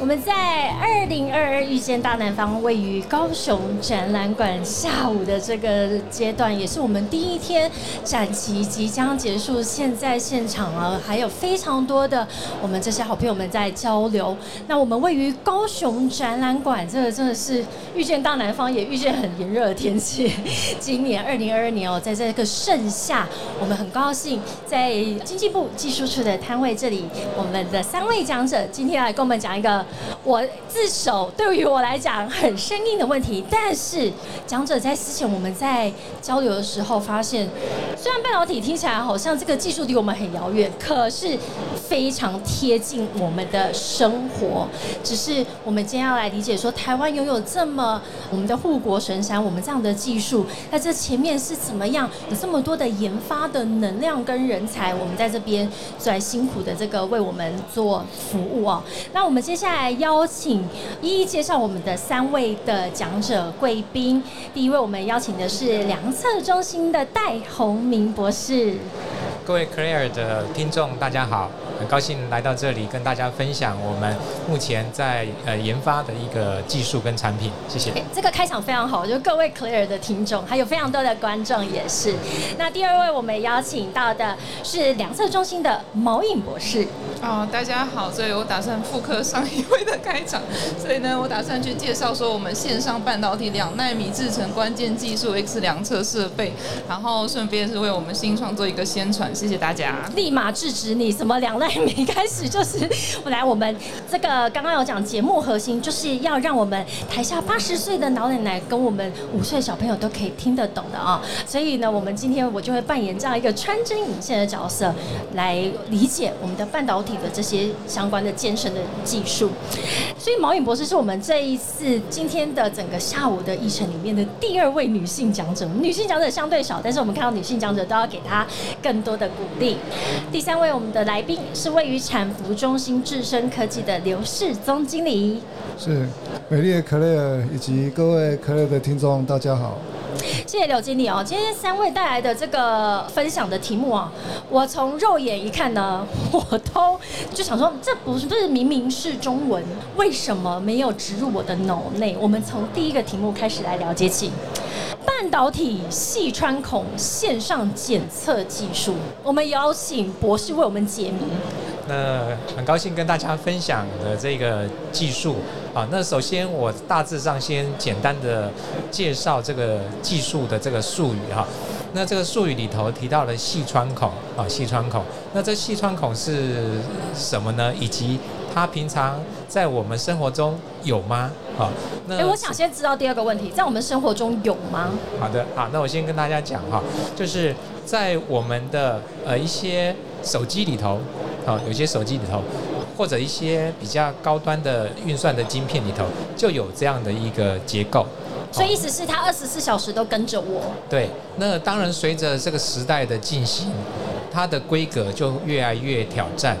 [0.00, 7.70] 我们在二零二二遇见大南方，位于高雄展览馆下午的这个阶段，也是我们第一天
[8.02, 9.62] 展期即将结束。
[9.62, 12.26] 现在现场啊，还有非常多的
[12.62, 14.34] 我们这些好朋友们在交流。
[14.66, 17.62] 那我们位于高雄展览馆，这个真的是
[17.94, 20.32] 遇见大南方，也遇见很炎热的天气。
[20.80, 23.28] 今年二零二二年哦，在这个盛夏，
[23.60, 27.04] 我们很高兴在经济部技术处的摊位这里，
[27.36, 29.84] 我们的三位讲者今天来跟我们讲一个。
[30.24, 34.12] 我自首对于我来讲很生硬的问题，但是
[34.46, 37.48] 讲者在之前我们在交流的时候发现，
[37.96, 41.38] 虽然半导体听起来好像这个技术离我们很遥远，可是
[41.90, 44.66] 非常贴近我们的生活。
[45.02, 58.82] 只是我们今天要来理解说，台湾拥有这么我们的护国神山，我们这样的技术，那这前面是怎么样有这么多的研发的能量跟人才，我们在这边在辛苦的这个为我们做服务哦。
[59.12, 59.90] 那我们接下来。
[59.98, 60.64] 邀请
[61.02, 64.22] 一一介绍我们的三位的讲者贵宾。
[64.54, 68.76] 第一位，我们邀请的是量测中心的戴宏明博士。
[69.46, 71.50] 各位 Clear 的听众，大家好。
[71.78, 74.14] 很高兴来到这里跟大家分享我们
[74.46, 77.90] 目前在呃研发的一个技术跟产品，谢谢。
[78.14, 82.14] 这个开场非常好，就各位 Clear 的听众，还有非常多的观众也是。
[82.58, 86.86] 那第二位我们邀请到的是量测中心的毛颖博士。
[87.22, 90.42] 哦，大家好，所以我打算复刻上一位的开场，
[90.78, 96.52] 所以呢，我打算去介绍说我们线上半导体两纳米制成关键技术 X 量测设备，
[96.86, 99.94] 然后顺便是为我们新创做一个宣传，谢谢大家。
[100.14, 101.66] 立马制止你什么两纳。
[101.70, 102.86] 一开始就是
[103.24, 103.74] 我来，我们
[104.10, 111.22] 这个刚刚有讲节目核心，就是要让我们台下八十岁的老奶奶跟我们五岁小朋友都可以听得懂的啊。
[111.46, 114.94] 所以呢，我们今天我就会扮演这样一个穿针引线的角色，
[115.32, 115.54] 来
[115.88, 119.50] 理解我们的半导体的这些相关的健身的技术。
[120.18, 125.66] 所以毛颖博士是我们这一次今天的整个下午的议程里面的第二位女性讲者。
[125.80, 128.46] 女性讲者相对少，但是我们看到女性讲者都要给她
[128.82, 129.76] 更多的鼓励。
[130.32, 131.38] 第三位我们的来宾。
[131.54, 135.42] 是位于产服中心智深科技的刘世宗经理。
[135.78, 136.06] 是，
[136.48, 139.76] 美丽的可乐尔以及各位可乐的听众，大家好。
[140.46, 144.10] 谢谢刘经理哦，今天三位带来的这个分享的题目啊，
[144.48, 146.98] 我从肉眼一看呢，我都
[147.34, 149.62] 就想说，这不是不是明明是中文，
[149.96, 152.16] 为什么没有植入我的脑内？
[152.18, 154.30] 我们从第一个题目开始来了解起。
[155.20, 161.20] 半导体细穿孔线上检测技术，我们邀请博士为我们解谜。
[161.86, 162.22] 那
[162.56, 165.36] 很高兴跟大家分享的这个技术
[165.74, 165.86] 啊。
[165.90, 168.50] 那首先我大致上先简单的
[168.90, 171.46] 介绍这个技术的这个术语哈。
[171.92, 174.08] 那这个术语里头提到了细穿孔
[174.38, 175.04] 啊，细穿孔。
[175.34, 176.80] 那这细穿孔是
[177.14, 177.74] 什么呢？
[177.78, 178.18] 以及
[178.52, 181.30] 它平常在我们生活中有吗？
[181.56, 181.70] 好，
[182.06, 184.90] 那我想先知道第二个问题，在我们生活中有吗？
[185.18, 186.82] 好的，好，那我先跟大家讲哈，
[187.14, 190.98] 就是在我们的呃一些手机里头，
[191.46, 192.42] 好，有些手机里头，
[192.96, 196.04] 或者一些比较高端的运算的晶片里头，
[196.36, 198.06] 就有这样的一个结构。
[198.52, 200.62] 所以意思是它二十四小时都跟着我。
[200.88, 203.70] 对，那当然随着这个时代的进行，
[204.32, 206.56] 它的规格就越来越挑战。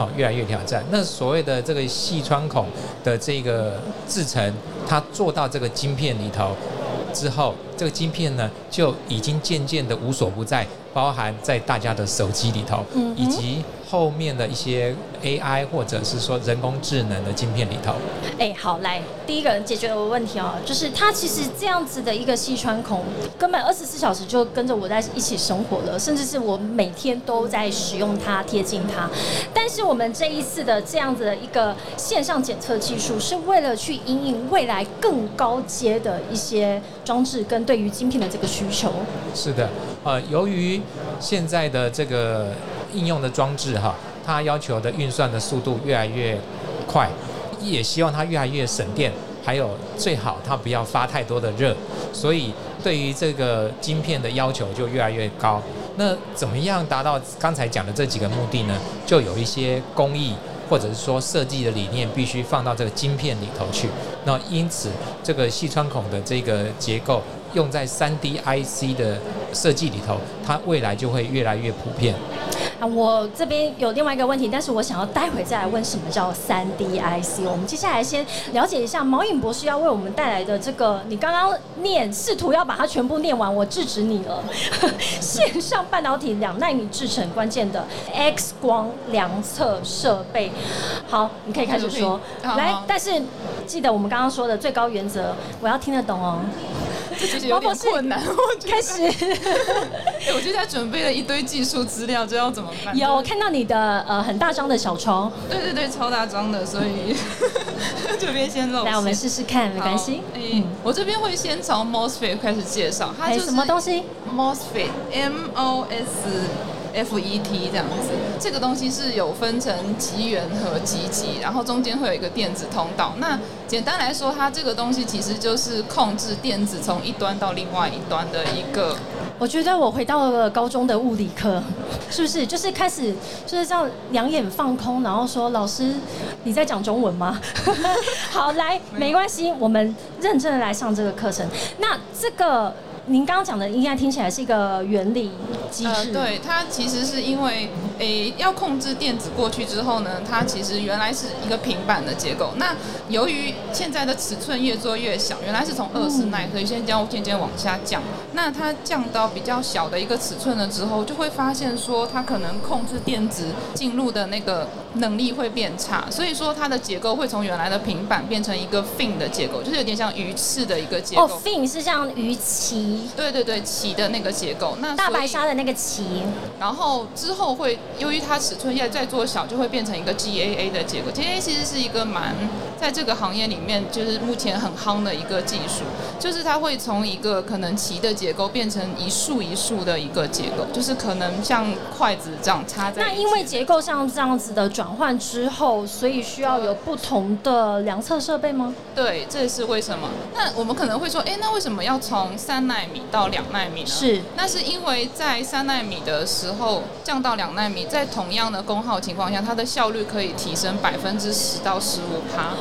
[0.00, 0.82] 好，越来越挑战。
[0.90, 2.64] 那所谓的这个细穿孔
[3.04, 3.78] 的这个
[4.08, 4.50] 制成，
[4.88, 6.56] 它做到这个晶片里头
[7.12, 12.82] 之后，这个晶片呢就已经渐渐的无所不在，包含在大家的手机里头，
[13.14, 13.62] 以及。
[13.90, 17.94] 后面的一些 AI 或者是说人工智能的晶片里头，
[18.38, 23.02] 哎，好，来第一个解决我问题哦，就是它其实这样子的一个细穿孔，
[23.36, 29.10] 根本二十四小时就跟着我在一起生活了，甚至是我每天都在使用它，贴近它。
[29.52, 38.92] 但是我们这一次的这样子的一个线上检测技术，是为了去引领未来更高阶的一些装置跟对于晶片的这个需求。
[39.34, 39.68] 是的，
[40.04, 40.80] 呃，由于
[41.18, 42.52] 现在的这个。
[42.94, 43.94] 应用的装置哈，
[44.24, 46.38] 它要求的运算的速度越来越
[46.86, 47.08] 快，
[47.62, 49.12] 也希望它越来越省电，
[49.44, 51.74] 还有最好它不要发太多的热，
[52.12, 52.52] 所以
[52.82, 55.62] 对于这个晶片的要求就越来越高。
[55.96, 58.74] 那怎么样达到刚才讲的这几个目的呢？
[59.06, 60.34] 就有一些工艺
[60.68, 63.88] 或者是说设计的理念必须放到这个晶片里头去。
[64.24, 64.88] 那因此
[65.22, 67.20] 这个细穿孔的这个结构
[67.54, 69.18] 用在三 D IC 的
[69.52, 72.14] 设计里头，它未来就会越来越普遍。
[72.80, 77.44] 啊，我这边有另外一个问题，但是我想要待会再来问什么叫三 D IC。
[77.44, 84.42] 我们接下来先了解一下毛颖博士要为我们带来的这个，你刚刚念试图要把它全部念完，我制止你了。
[85.20, 87.84] 线上半导体两纳米制成关键的
[88.14, 90.50] X 光量测设备。
[91.06, 92.18] 好，你可以开始说。
[92.42, 93.20] 来，但是
[93.66, 96.38] 记得我们刚刚说的最高原则，我要听得懂哦。
[97.20, 99.02] 这其实有点困难， 我开始。
[100.26, 102.96] 哎，我就在准备了一堆技术资料，这要怎么办？
[102.96, 105.30] 有看到你的呃很大张的小抄。
[105.50, 107.14] 对对对，超大张的，所以
[108.18, 108.84] 这边先露。
[108.84, 110.22] 来，我们试试看，没关系。
[110.34, 116.79] 嗯，我这边会先从 MOSFET 开始介绍，它是什么东西？MOSFET，M O S。
[116.94, 123.14] F E T 这样子，这个东西是有分成极源和极极，然后中间会有一个电子通道。
[123.18, 128.96] 那简单来说，它这个东西其实就是控制电子从一端到另外一端的一个。
[129.38, 131.62] 我觉得我回到了高中的物理课，
[132.10, 132.46] 是不是？
[132.46, 133.14] 就是开始
[133.46, 135.94] 就是这样两眼放空，然后说：“老师，
[136.44, 137.40] 你在讲中文吗？”
[138.30, 141.46] 好，来，没关系，我们认真的来上这个课程。
[141.78, 142.74] 那这个。
[143.10, 145.32] 您刚刚讲的应该听起来是一个原理
[145.68, 147.68] 机制，对，它其实是因为
[147.98, 152.52] 诶要控制电子过去之后呢，它其实原来是一个平板的结构。
[152.56, 152.76] 那
[153.08, 158.00] 由于现在的尺寸越做越小，原来是从二十奈，所以现在渐渐往下降。
[158.32, 171.24] 那它降到比较小的一个尺寸了之后，就会发现说它可能控制电子进入的那个能力会变差，所以说它的结构会从原来的平板变成一个 fin 的结构，就是有点像鱼翅的一个结构。
[171.24, 172.99] 哦，fin 是像鱼鳍。
[173.16, 176.02] 对对对，鳍的那个结构，那大白鲨的那个鳍，
[176.58, 181.10] 然后之后会由于它尺寸在再做小，就会变成一个 GAA 的结构。
[181.10, 182.34] GAA 其实是一个蛮
[182.80, 185.84] 在这个行业里面就是目前很夯的一个技术，
[186.18, 191.66] 就是它会从一个可能齐的结构变成一束一束的一个结构，就是可能像
[191.96, 193.02] 筷子这样插在。
[193.02, 198.74] 那因为结构像这样子的转换之后，所以需要有不同的量测设备吗？
[198.94, 200.08] 对，这是为什么？
[200.34, 203.86] 那我们可能会说，哎，那为什么要从三纳米到两纳米呢？
[203.86, 212.54] 是，那是因为在三纳米的时候降到两纳米，在同样的功耗情况下，它的效率可以提升百分之十到十五帕。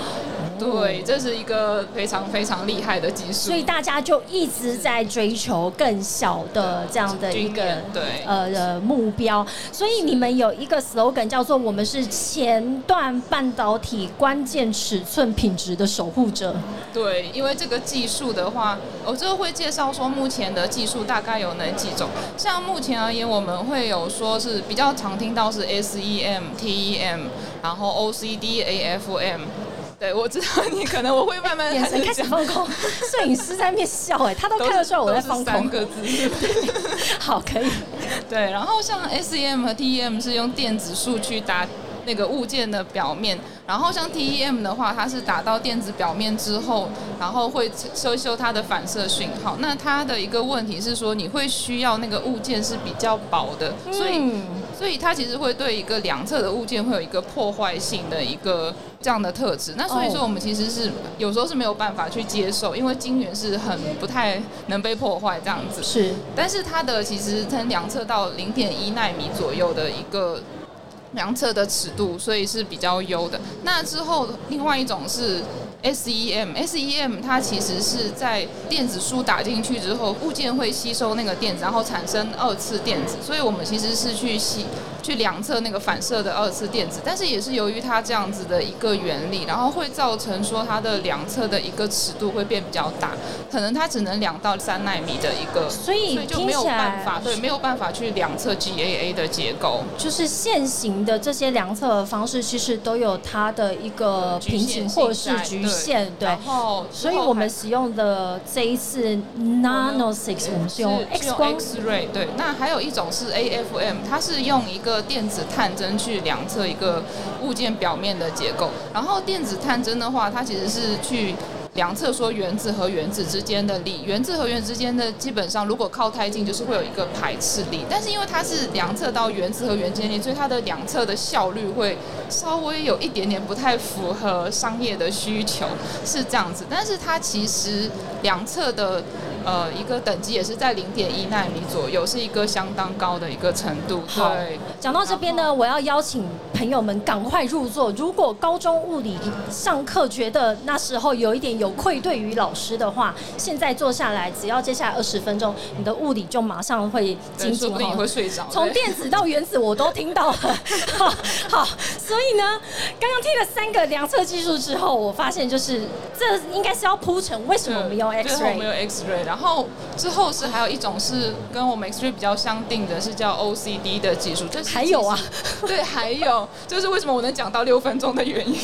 [0.60, 9.46] 对，这是一个非常非常厉害的技术，所以大家就一直在追求更小的这样的一个对呃的目标。
[9.72, 16.56] 所以你们有一个 slogan 叫做“我们是前段半导体关键尺寸品质的守护者”。
[16.94, 22.10] 对，因为这个技术的话，我这个会介绍说目前的技术大概有哪几种。
[22.38, 27.20] 像目前而言，我们会有说是比较常听到是 SEM、TEM，
[27.62, 29.42] 然后 OCD、AFM。
[30.00, 35.46] 对，我知道你可能我会慢慢 眼神开始放空，摄影师在那边笑哎，他都看得出来我在放空。
[35.46, 36.32] 三个字，
[37.20, 37.70] 好，可以。
[38.30, 41.68] 对，然后像 SEM 和 TEM 是用电子数去打
[42.06, 43.38] 那个物件的表面。
[43.68, 49.58] 然后像 TEM 的话，它是打到电子表面之后，然后会收收它的反射讯号。
[49.60, 54.42] 那它的一个问题是说，你会需要那个物件是比较薄的，所以
[54.80, 59.74] 所以它其实会对一个两侧的物件会有一个破坏性的一个这样的特质。
[59.76, 65.84] 那所以说我们其实是有时候是没有办法去接受，因为晶圆是很不太能被破坏这样子。
[65.84, 70.42] 是，但是它的其实从两侧到零点一纳米左右的一个。
[71.14, 73.42] 量测的尺度，所以是比较优的。
[73.64, 75.42] 那之后，另外一种是
[75.82, 83.16] SEM，SEM 它其实是在电子书打进去之后，物件会吸收那个电子，然后产生二次电子。
[83.22, 84.66] 所以我们其实是去吸。
[85.02, 93.12] 去量测那个反射的二次电子，但是也是由于它这样子的一个原理，然后会造成说它的量测的一个尺度会变比较大，
[93.52, 99.84] 可能它只能量到三纳米的一个，所以就没有办法，对，没有办法去量测 GAA 的结构。
[99.98, 106.28] 就是现行的这些量测方式，其实都有它的一个瓶颈或是局限，对。
[106.28, 111.56] 然后，所以我们使用的这一次 Nano Six，我们是用 X 光
[112.14, 112.28] 对。
[112.38, 117.04] 那还有一种是 AFM，它是用一个个电子探针去量测一个
[117.44, 121.36] 物件表面的结构，然后电子探针的话，它其实是去
[121.76, 127.86] 量测说原子和原子之间的力，原子和原子之间的基本上如果靠太近，就是会有一个排斥力。
[127.88, 131.96] 但是因为它是量测到原子和原子间力，所以它的量测的效率会
[132.28, 135.68] 稍微有一点点不太符合商业的需求，
[136.04, 136.66] 是这样子。
[136.68, 137.90] 但是它其实
[138.24, 139.04] 量测的。
[139.46, 144.02] 呃，一个等级也是在零点一纳米左右，是一个相当高的一个程度。
[144.16, 147.92] 对，讲到这边呢，我要邀请朋友们赶快入座。
[147.92, 149.18] 如果高中物理
[149.50, 158.48] 上课觉得那时候有一点有愧对于老师的话，现在坐下来，只要接下来二十分钟，你的物理就马上会精进说不定你会睡着。
[158.50, 160.38] 从电子到原子，我都听到了。
[160.98, 161.14] 好，
[161.50, 161.66] 好，
[161.98, 162.60] 所以呢，
[163.00, 165.82] 刚刚听了三个量测技术之后，我发现就是
[166.18, 174.48] 这应该是要铺陈为什么我们用 X ray，我们用 X ray，然后之后是还有一种是跟我们 ray 比较相定的，是叫 OCD 的技术。
[174.50, 175.16] 这还有啊，
[175.68, 178.56] 对，还有，就是为什么我能讲到六分钟的原因。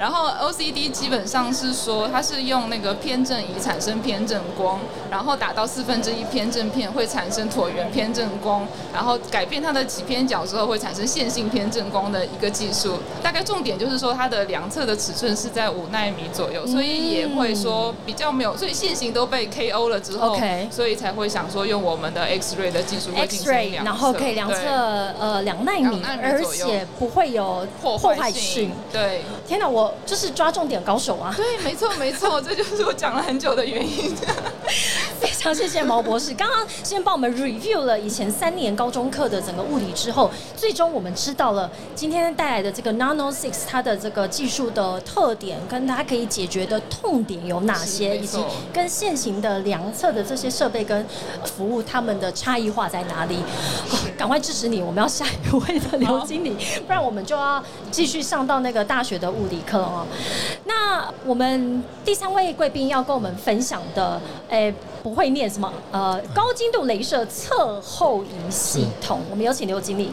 [0.00, 4.80] 然后 OCD 基本上是说，它是用那个偏振仪产生偏振光，
[5.10, 12.96] 然后打到四分之一偏振片会产生椭圆偏振光，然后改变它的起偏角之后会产生线性偏振光的一个技术。
[13.22, 20.34] 大概重点就是说，它的量测的尺寸是在五纳米左右，所以也会说比较没有，所以线型都被 KO 了之后，
[20.70, 24.56] 所以才会想说用我们的 X ray 的技术，X ray 然后可以量测
[25.20, 28.72] 呃两纳米，而且不会有破坏性。
[28.90, 29.89] 对，天哪，我。
[30.06, 31.32] 就是抓重点高手啊！
[31.36, 34.14] 对，没错没错，这就是我讲了很久的原因。
[35.40, 48.38] 非常谢谢毛博士，刚刚先帮我们 review 了以前三年高中课的整个物理之后，最终我们知道了今天带来的这个 Nano Six 它的这个技术的特点，跟它可以解决的痛点有哪些，以及
[48.70, 51.06] 跟现行的量测的这些设备跟
[51.46, 53.38] 服务它们的差异化在哪里。
[54.18, 56.54] 赶快支持你，我们要下一位的刘经理，
[56.86, 60.06] 不然我们就要继续上到那个大学的物理课哦。
[60.64, 64.20] 那我们第三位贵宾要跟我们分享的，
[64.50, 64.74] 诶。
[65.02, 65.72] 不会念什么？
[65.90, 70.10] 呃，高精度镭射测后移系统，我们有请刘经理。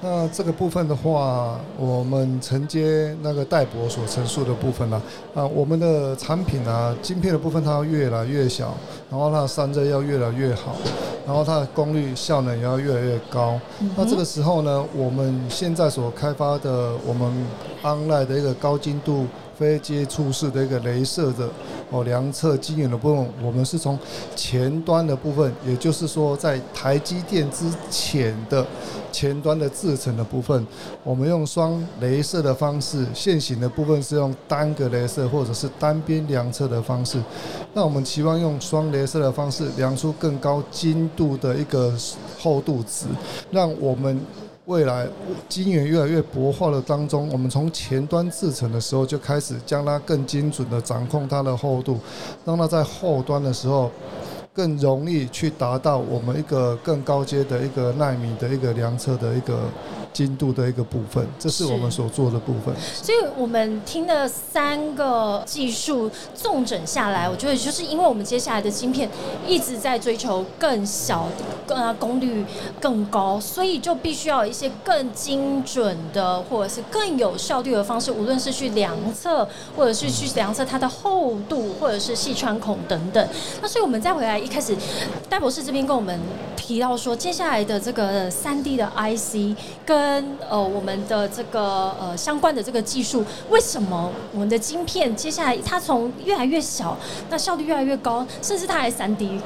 [0.00, 5.00] 那这个部分的话，我们承接那个戴博所陈述的部分呢，
[5.34, 8.74] 啊，我们的产品啊，晶片的部分它要越来越小，
[9.10, 10.76] 然后它的散热要越来越好，
[11.26, 13.58] 然后它的功率效能也要越来越高。
[13.96, 17.46] 那这个时候呢，我们现在所开发的我们
[17.82, 19.26] online 的一个高精度。
[19.58, 21.48] 非接触式的一个镭射的
[21.90, 23.98] 哦量测晶圆的部分，我们是从
[24.34, 28.66] 前端的部分，也就是说在台积电之前的
[29.10, 30.66] 前端的制程的部分，
[31.02, 37.18] 我们用双镭射的方式，现行的部分是用单个镭射或者是单边量测的方式。
[37.72, 41.94] 那我们期望用双镭射的方式量出更高精度的一个
[42.38, 43.06] 厚度值，
[43.50, 44.20] 让我们。
[44.66, 45.06] 未来
[45.48, 52.00] 晶圆越来越薄化的当中，我们从前端制成的时候就开始将它更精准的掌控它的厚度，
[52.44, 53.88] 让它在后端的时候
[54.52, 59.60] 更容易去达到我们一个更高阶的一个纳米的一个量测的一个。
[60.16, 62.74] 精度的一个部分，这是我们所做的部分。
[62.80, 69.10] 所以我们听了三个技术纵整下来，我觉得就是因为我们接下来的芯片
[69.46, 71.28] 一直在追求更小、
[71.66, 72.42] 更啊功率
[72.80, 79.46] 更高，所以就必须要一些更精准的，或者是更有效率的方式，无论是去量测，
[79.76, 83.28] 或者是去量测它的厚度，或者是细穿孔等等。
[83.60, 84.74] 那所以我们再回来一开始，
[85.28, 86.18] 戴博士这边跟我们
[86.56, 89.54] 提到说，接下来的这个三 D 的 IC
[89.84, 96.96] 跟跟呃我们的这个呃相关的这个技术，为什么我们的晶片接下来它从越来越小，
[97.28, 99.40] 那效率越来越高，甚至它还三 D？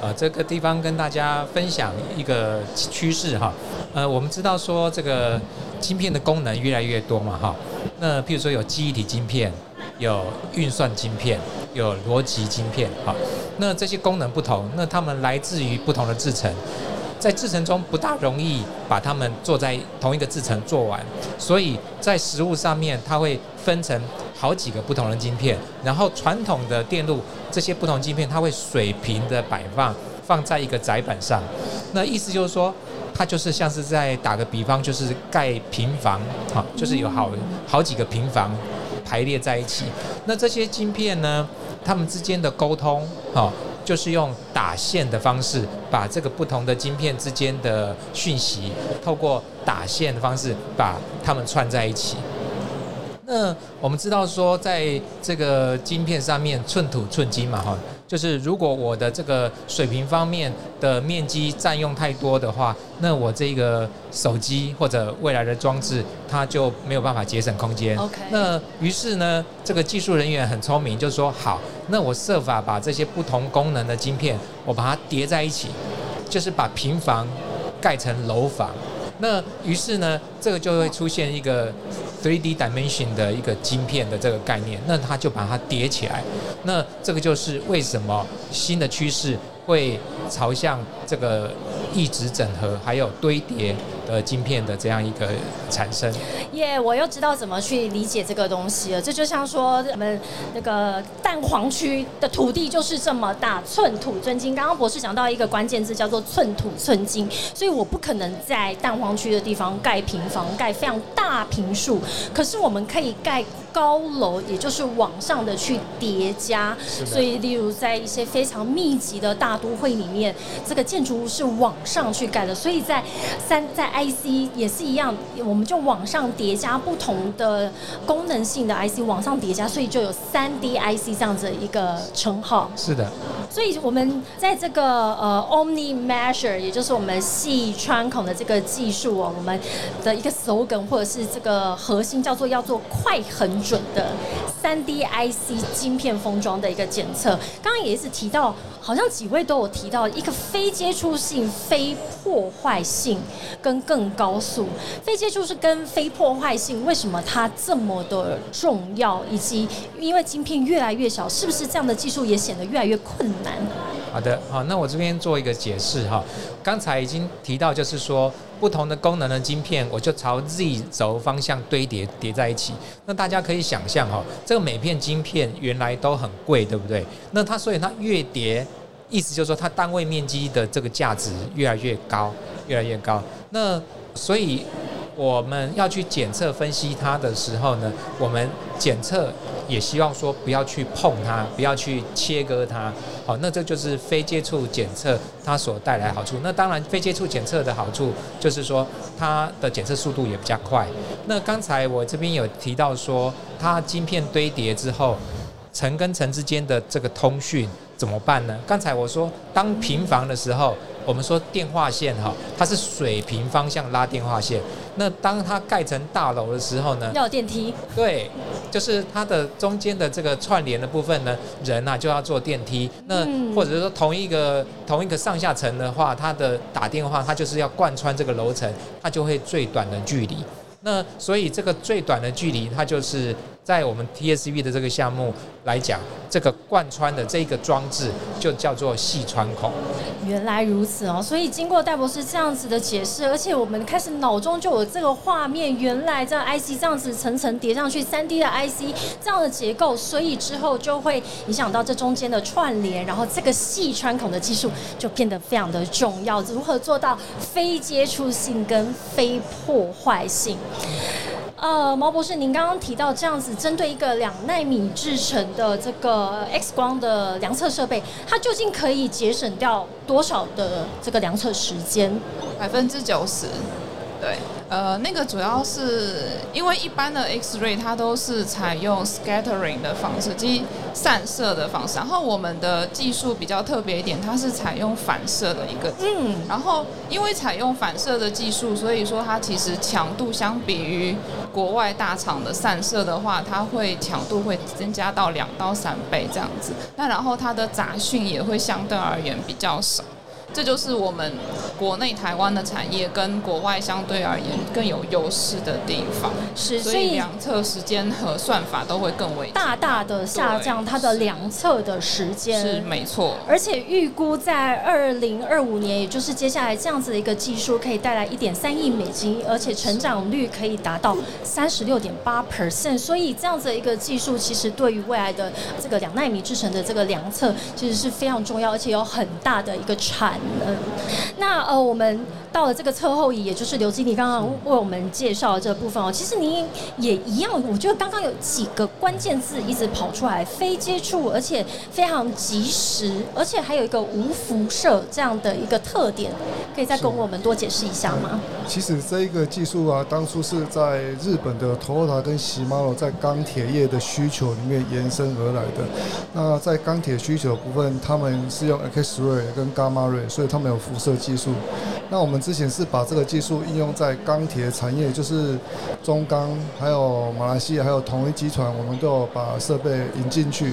[0.00, 3.52] 呃，这个地方跟大家分享一个趋势哈。
[3.92, 5.38] 呃，我们知道说这个
[5.80, 7.54] 晶片的功能越来越多嘛哈。
[8.00, 9.52] 那譬如说有记忆体晶片，
[9.98, 11.38] 有运算晶片，
[11.74, 13.14] 有逻辑晶片哈。
[13.58, 16.50] 那这些功能不同，那它们来自于不同的制程。
[17.18, 21.04] 在制程中不大容易把它们做在同一个制程做完，
[21.38, 24.00] 所以在实物上面它会分成
[24.38, 27.20] 好几个不同的晶片，然后传统的电路
[27.50, 29.94] 这些不同晶片它会水平的摆放
[30.24, 31.42] 放在一个载板上，
[31.92, 32.72] 那意思就是说
[33.14, 36.20] 它就是像是在打个比方，就是盖平房
[36.54, 37.30] 啊，就是有好
[37.66, 38.54] 好几个平房
[39.04, 39.86] 排列在一起，
[40.26, 41.48] 那这些晶片呢，
[41.84, 43.02] 它们之间的沟通
[43.34, 43.50] 啊。
[43.86, 52.16] 就是用打线的方式，把这个不同的晶片之间的讯息，透过打线的方式把它们串在一起。
[53.24, 57.78] 那我们知道说，在这个晶片上面寸土寸金嘛，哈。
[58.06, 67.96] 就是如果我的这个水平方面的面积占用太多的话，那我这个手机或者未来的装置，它就没有办法节省空间。
[67.98, 68.16] OK。
[68.30, 75.68] 那于是呢，这个技术人员很聪明，就是说好，那我设法把这些不同功能的晶片，我把它叠在一起，
[76.30, 77.26] 就是把平房
[77.80, 78.70] 盖成楼房。
[79.18, 81.72] 那于是呢，这个就会出现一个
[82.22, 86.22] three D dimension 的一个晶片的这个概念，那它就把它叠起来。
[86.64, 89.98] 那这个就是为什么新的趋势会
[90.30, 91.50] 朝向这个
[91.94, 93.74] 一直整合还有堆叠
[94.06, 95.28] 的晶片的这样一个
[95.70, 96.12] 产生。
[96.52, 99.02] 耶我又知道怎么去理解这个东西了。
[99.02, 100.20] 这就像说我们
[100.54, 104.54] 那个蛋黄区的土地就是这么大，寸土寸金。
[104.54, 112.00] 刚刚博士讲到一个关键字叫做寸土寸金，所以我不可能在蛋黄区的地方盖平房，盖非常大平数。
[112.32, 116.76] 可是我们可以盖高楼，也就是往上的去叠加。
[117.04, 120.34] 所以，例如在一些非常密集的大都会里面，
[120.66, 122.54] 这个建筑物是往上去盖的。
[122.54, 123.02] 所以在
[123.46, 127.72] 三在 IC 也是一样，我们就往上叠加不同的
[128.04, 132.70] 功能性的 IC 往上叠加，所以就有三 D IC 这样子的一个称号。
[132.76, 133.10] 是的，
[133.50, 139.58] 所以我们在这个呃 Omni Measure，也就是我们细穿孔的这个技术哦，我们
[140.04, 144.12] 的一个 slogan 或者是这个核心叫做要做快很准的
[144.60, 147.30] 三 D IC 晶片封装的一个检测。
[147.62, 148.54] 刚刚也一直提到，
[148.86, 153.18] 好像几位都有提到一个非接触性、非破坏性
[153.60, 154.68] 跟更高速。
[155.02, 159.24] 非接触是跟非破坏性，为什么它这么的重要？
[159.28, 163.54] 以及因为晶片越来越小，是不是这样的技术也显得越来越困难？
[164.12, 166.22] 好的，好，那我这边做一个解释哈。
[166.62, 172.72] 刚才已经提到，就是说不同的功能的晶片，我就朝 Z 轴方向堆叠叠在一起。
[173.04, 177.04] 那大家可以想象哈，这个每片晶片原来都很贵，对不对？
[177.32, 178.66] 那它所以它越叠，
[179.08, 182.32] 意思就是说它单位面积的这个价值越来越高，
[182.68, 183.22] 越来越高。
[183.50, 183.80] 那
[184.14, 184.64] 所以
[185.14, 188.48] 我们要去检测分析它的时候呢，我们
[188.78, 189.32] 检测
[189.68, 192.92] 也希望说不要去碰它，不要去切割它。
[193.24, 196.36] 好，那这就是非接触检测它所带来好处。
[196.42, 198.86] 那当然，非接触检测的好处就是说
[199.18, 200.86] 它的检测速度也比较快。
[201.26, 205.16] 那刚才我这边有提到说，它晶片堆叠之后，
[205.72, 208.56] 层跟层之间的这个通讯怎么办呢？
[208.66, 214.60] 刚才我说，当平房的时候，我们说电话线哈，它是水平方向拉电话线。
[214.96, 218.30] 那当它盖成大楼的时候呢，要有电梯，对，
[218.70, 222.90] 就是它的中间的这个串联的部分呢，人啊就要坐电梯。
[223.06, 228.70] 那嗯或者是说同一个同一个上下层的话，它的打电话它就是要贯穿这个楼层，
[229.00, 230.36] 它就会最短的距离。
[230.80, 233.34] 那所以这个最短的距离，它就是
[233.66, 235.98] 在我们 TSV 的这个项目来讲，
[236.30, 239.72] 这个贯穿的这个装置就叫做细穿孔。
[240.24, 260.56] 原来如此哦，所以经过戴博士这样子的解释，而且我们开始脑中就有这个画面，原来这 IC 这样子层层叠上去，三 D 的 IC 这样的结构，所以之后就会影响到这中间的串联，然后这个细穿孔的技术就变得非常的重要，如何做到非接触性跟非破坏性。
[261.66, 272.20] 呃，毛博士，您刚刚提到这样子，针对一个两纳米制成的这个 X 光的量测设备，它究竟可以节省掉多少的这个量测时间？
[272.56, 273.48] 百分之九十。
[274.20, 281.96] 对，呃，那个主要是因为一般的 X-ray 它都是采用 scattering 的方式，即散射的方式。
[281.96, 285.92] 然后我们的技术比较特别一点，它是采用反射的一个。
[286.00, 291.14] 嗯，然后因为采用反射的技术，所以说它其实强度相比于
[291.52, 296.72] 国外大厂的散射的话，它会强度会增加到两到三倍这样子。
[296.96, 300.02] 那然后它的杂讯也会相对而言比较少。
[300.56, 301.30] 这就是我们
[301.78, 312.80] 国内台湾的产业跟国外相对而言更有优势的地方，是，所以所以量测时间和算法都会更为大大的下降它的量测的时间是。
[312.80, 313.36] 没错。
[313.46, 321.14] 而且预估在二零二五年，也就是接下来这样子的一个技术，可以带来一点三亿美金，而且成长率可以达到
[321.44, 322.98] 三十六点八 percent。
[322.98, 330.76] 所以这样子的一个技术，其实对于未来的这个两纳米制成的这个量测，其实是非常重要，而且有很大的一个产能。
[331.38, 332.20] 那呃，我们
[332.52, 336.66] 到了这个侧后仪，也就是刘经理刚刚为我们介绍的这部分哦，其实您
[336.98, 346.32] 也一样，我觉得刚刚有几个关键字一直跑出来，非接触，而且非常及时，而且还有一个无辐射这样的一个特点，
[346.74, 348.40] 可以再跟我们多解释一下吗？
[348.66, 355.84] 其实这一个技术啊，当初是在日本的 Toyota 跟 Shimano 在钢铁业的需求里面延伸而来的。
[356.32, 361.50] 那在钢铁需求部分，他们是用 X-ray 跟 Gamma ray，所以他们有辐射技术。
[362.10, 365.58] 那我们之前是把这个技术应用在钢铁产业，就是
[366.04, 370.72] 中钢、还有马来西亚、还有同一集团，我们都有把设备引进去。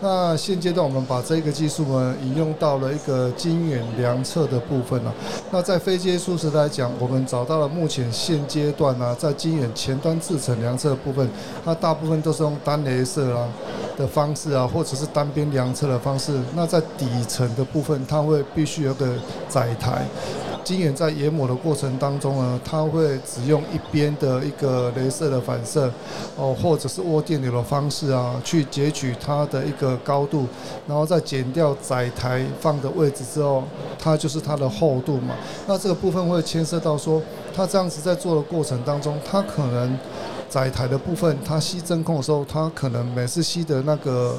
[0.00, 5.12] 那现阶段我们把这个技术呢引用到了一个晶圆量测的部分了、
[5.50, 11.28] 那在非接触时来讲，我们找到了目前现阶段呢、在晶圆前端制程量测的部分，
[11.64, 13.46] 它大部分都是用单镭射啊
[13.98, 16.40] 的方式啊，或者是单边量测的方式。
[16.54, 19.14] 那在底层的部分，它会必须有的
[19.48, 20.04] 载台。
[20.62, 25.90] 晶圆在研磨的过程当中呢，它会只用一边的一个镭射的反射，
[26.36, 30.46] 哦，或者是涡电流的方式啊，去截取它的一个高度，
[30.86, 33.64] 然后再减掉载台放的位置之后，
[33.98, 35.34] 它就是它的厚度嘛。
[35.66, 37.20] 那这个部分会牵涉到说，
[37.56, 39.98] 它这样子在做的过程当中，它可能
[40.48, 44.36] 载台的部分，它吸真空的时候，它可能每次吸的那个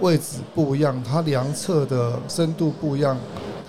[0.00, 3.16] 位置不一样，它量测的深度不一样。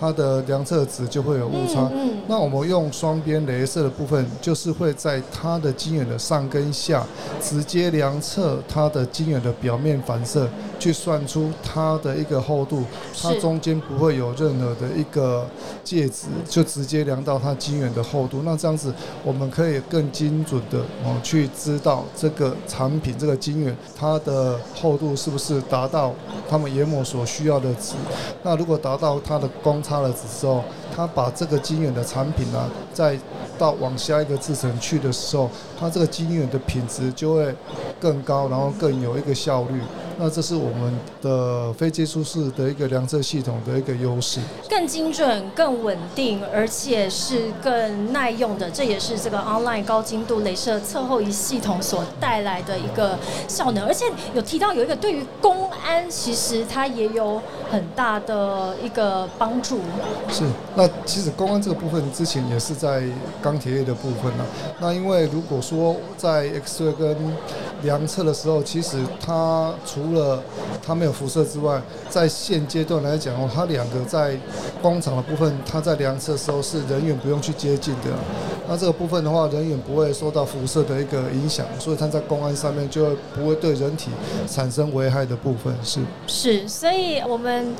[0.02, 1.88] 它的量测值就会有误差。
[1.94, 7.06] 嗯嗯那我们用双边镭射的部分，就是会在它的晶圆的上跟下
[7.40, 10.48] 直接量测它的晶圆的表面反射，
[10.82, 12.82] 去算出它的一个厚度。
[13.22, 15.46] 它中间不会有任何的一个
[15.84, 18.42] 介质，就直接量到它晶圆的厚度。
[18.44, 18.92] 那这样子，
[19.22, 26.12] 我们可以更精准的哦去知道这个产品这个晶圆它的厚度是不是达到
[26.50, 27.94] 他们研磨所需要的值。
[28.42, 30.64] 那如果达到它的公差的值之后，
[30.96, 33.16] 它把这个晶圆的产品呢、再
[33.56, 37.54] 到往下一个制程去的时候，它这个晶圆的品质就会
[38.00, 39.80] 更高，然后更有一个效率。
[40.24, 44.38] 那这是我们的非接触式的一个量测系统的一个优势。
[44.70, 53.84] 更精准、更稳定，而且是更耐用的，这也是这个 online 高精度镭射测后仪系统所带来的一个效能。
[53.84, 59.80] 而且有提到有一个对于公安，其实它也有很大的一个帮助。
[60.30, 60.44] 是，
[60.76, 63.02] 那其实公安这个部分之前也是在
[63.42, 64.46] 钢铁业的部分呢、
[64.80, 67.36] 那因为如果说在 X 光跟
[67.82, 70.42] 量测的时候，其实它除除了
[70.84, 74.38] 它没有辐射之外，在现阶段来讲哦，它两个在
[74.82, 78.10] 工厂的部分，它在量测的时候是人员不用去接近的。
[78.72, 84.08] 那这个部分的话，人员不会受到辐射的一个影响，所以它在公安上面就不会对人体
[84.48, 86.00] 产生危害的部分是。
[86.26, 87.74] 是，所以我们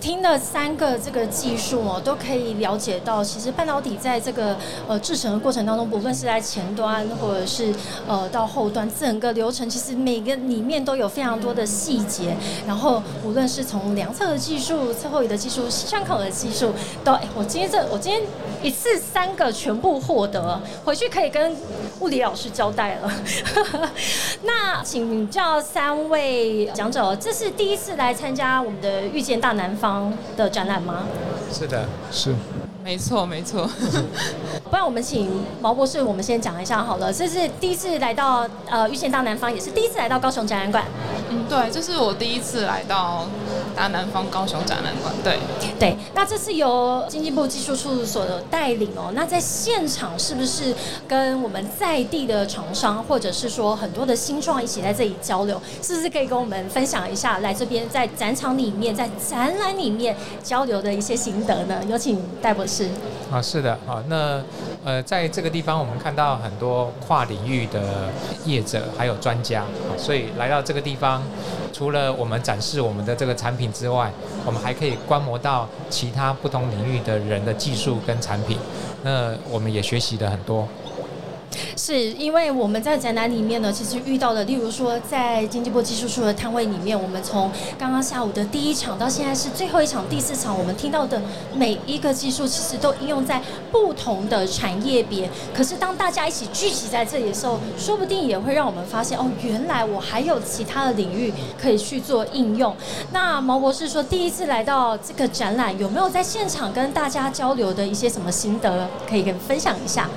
[0.00, 4.56] 听了三个这个技术哦，都可以了解到，其实半导体在这个
[4.88, 7.70] 呃制成的过程当中，不论是在前端或者是
[8.08, 12.34] 呃到后端，整个流程其实每个里面都有非常多的细节。
[12.66, 16.72] 然后无论是从量测的技术、测后仪的技术、相口的技术，
[17.04, 18.22] 都哎，我今天这我今天
[18.62, 21.54] 一次三个全部获得，回去可以跟
[22.00, 23.12] 物理老师交代了。
[24.42, 31.04] 那请教三位讲者，这是第一次来参加我们的遇见大南方的展览吗？
[31.52, 32.34] 是的，是，
[32.82, 33.68] 没错没错。
[34.70, 35.28] 不然我们请
[35.60, 37.12] 毛博士，我们先讲一下好了。
[37.12, 40.84] 这是第一次来到呃遇见大南方，也是第一次来到高雄展览馆。
[41.28, 43.26] 嗯，对，这是我第一次来到
[43.76, 45.12] 大南方高雄展览馆。
[45.22, 45.38] 对，
[45.78, 49.12] 对，那这次由经济部技术处所的带领哦。
[49.14, 50.74] 那在现场是不是
[51.06, 55.60] 跟我们在地的厂商，或者是说很多的新创一起在这里交流？
[55.82, 61.80] 是不是可以跟我们分享一下来这边在展场里面、在展览里面交流的一些心得呢？
[61.88, 62.79] 有请戴博士。
[63.30, 64.42] 啊，是的，啊，那
[64.84, 68.08] 呃，在这个地方我们看到很多跨领域的
[68.44, 71.22] 业者还有专家，啊所以来到这个地方，
[71.72, 74.10] 除了我们展示我们的这个产品之外，
[74.44, 78.58] 我们还可以观摩到其他不同领域的人的技术跟产品，
[79.02, 80.66] 那我们也学习了很多。
[81.76, 91.20] 是因为我们在展览里面呢，其实遇到的，例如说在经济部技术处的摊位里面，我们从刚刚下午的第一场到现在是最后一场第四场，我们听到的
[91.54, 93.40] 每一个技术，其实都应用在
[93.72, 95.28] 不同的产业别。
[95.54, 102.74] 可是当大家一起聚集在这里的时候，说不定也会让我们发现，哦，原来我还有其他的领域可以去做应用。
[103.12, 110.08] 那毛博士说，第一次来到这个展览，有没有在现场跟大家交流的一些什么心得，可以跟分享一下？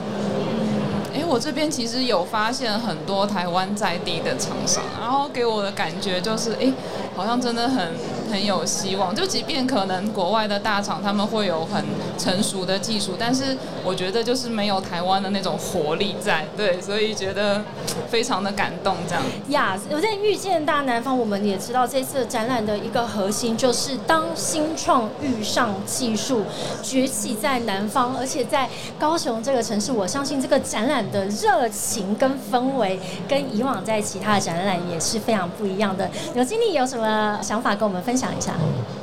[1.23, 6.71] 我这边其实有发现很多台湾在地的厂商，然后给我的感觉就是，哎，
[7.15, 7.93] 好像真的很
[8.33, 9.15] 很有希望。
[9.15, 11.85] 就即便可能国外的大厂他们会有很
[12.17, 17.61] 成熟的技术，但是我觉得就是没有台湾的那种活力在，对，所以觉得
[18.09, 19.23] 非常的感动这样。
[19.49, 26.43] 呀我在遇见大南方，我们也知道这次展览的一个核心就是当新创遇上技术
[26.81, 28.67] 崛起在南方，而且在
[28.97, 36.09] 高雄这个城市，我相信这个展览的热情跟氛围跟以往在其他的展览也是非常不一样的。
[36.33, 38.53] 刘经理有什么想法跟我们分享一下？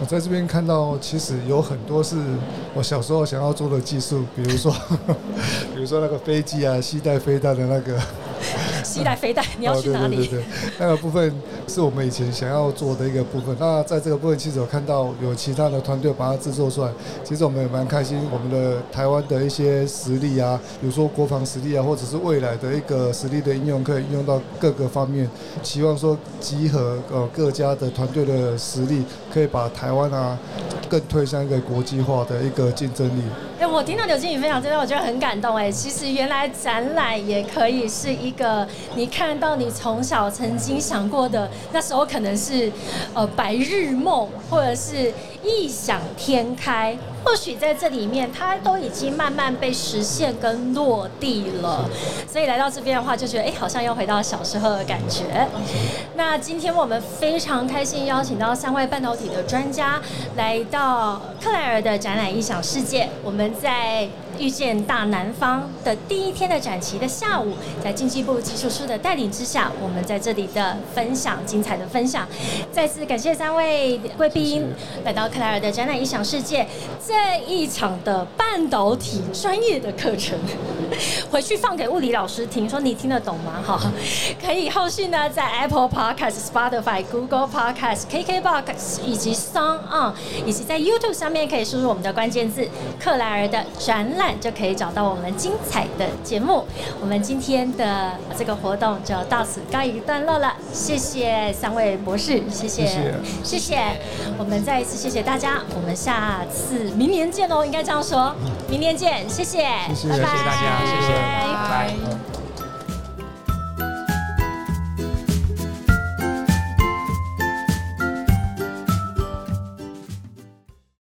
[0.00, 2.16] 我在这边看到，其实有很多是
[2.74, 4.72] 我小时候想要做的技术，比如说，
[5.74, 7.98] 比如说那个飞机啊，携带飞弹的那个，
[8.84, 10.16] 携带飞带，你要去哪里？
[10.16, 10.44] 哦对对对对，
[10.78, 11.32] 那个部分
[11.68, 13.54] 是我们以前想要做的一个部分。
[13.58, 16.90] 那在这个部分，其实有看到有其他的团队把它制作出来，
[17.24, 18.20] 其实我们也蛮开心。
[18.32, 25.28] 我们的台湾的一些实力啊，比如说国防实力啊，或者是未来的一个实力的应用，可以应用到各个方面。
[25.62, 30.38] 希望说集合呃各家的团队的实力，可以把台湾啊
[30.90, 33.22] 更推向一个国际化的一个竞争力。
[33.60, 35.54] 哎，我听到刘经理分享这段，我觉得很感动。
[35.54, 42.72] 哎，其实原来展览也可以是一个你看到你从小曾经想过的，那时候可能是
[43.14, 45.12] 呃白日梦，或者是
[45.44, 46.98] 异想天开。
[47.30, 51.88] 或许在这里面，它都已经慢慢被实现跟落地了。
[52.28, 55.46] 所以来到这边的话，就觉得哎，好像又回到小时候的感觉。
[56.16, 60.00] 那今天我们非常开心邀请到三位半导体的专家
[60.36, 63.08] 来到克莱尔的展览异想世界。
[63.22, 64.08] 我们在
[64.40, 67.52] 遇见大南方的第一天的展期的下午，
[67.84, 72.26] 在经济部技术处的带领之下，我们在这里的分享精彩的分享。
[72.72, 74.66] 再次感谢三位贵宾
[75.04, 76.66] 来到克莱尔的展览异想世界
[77.06, 77.14] 这
[77.46, 80.38] 一场的半导体专业的课程，
[81.30, 83.62] 回去放给物理老师听，说你听得懂吗？
[83.62, 83.78] 哈，
[84.42, 90.14] 可以后续呢在 Apple Podcast、Spotify、Google Podcast、KKBox 以及 Song On
[90.46, 92.66] 以及在 YouTube 上面可以输入我们的关键字
[92.98, 94.29] “克莱尔的展览”。
[94.38, 96.64] 就可以找到我们精彩的节目。
[97.00, 100.54] 我们今天的这个活动就到此告一段落了。
[100.72, 103.78] 谢谢三位博士，谢谢，谢谢。
[104.38, 108.34] 我们再一次谢谢大家，我们下次明年见喽，应该这样说，
[108.68, 112.19] 明年见，谢谢，谢谢大家，谢谢，拜拜。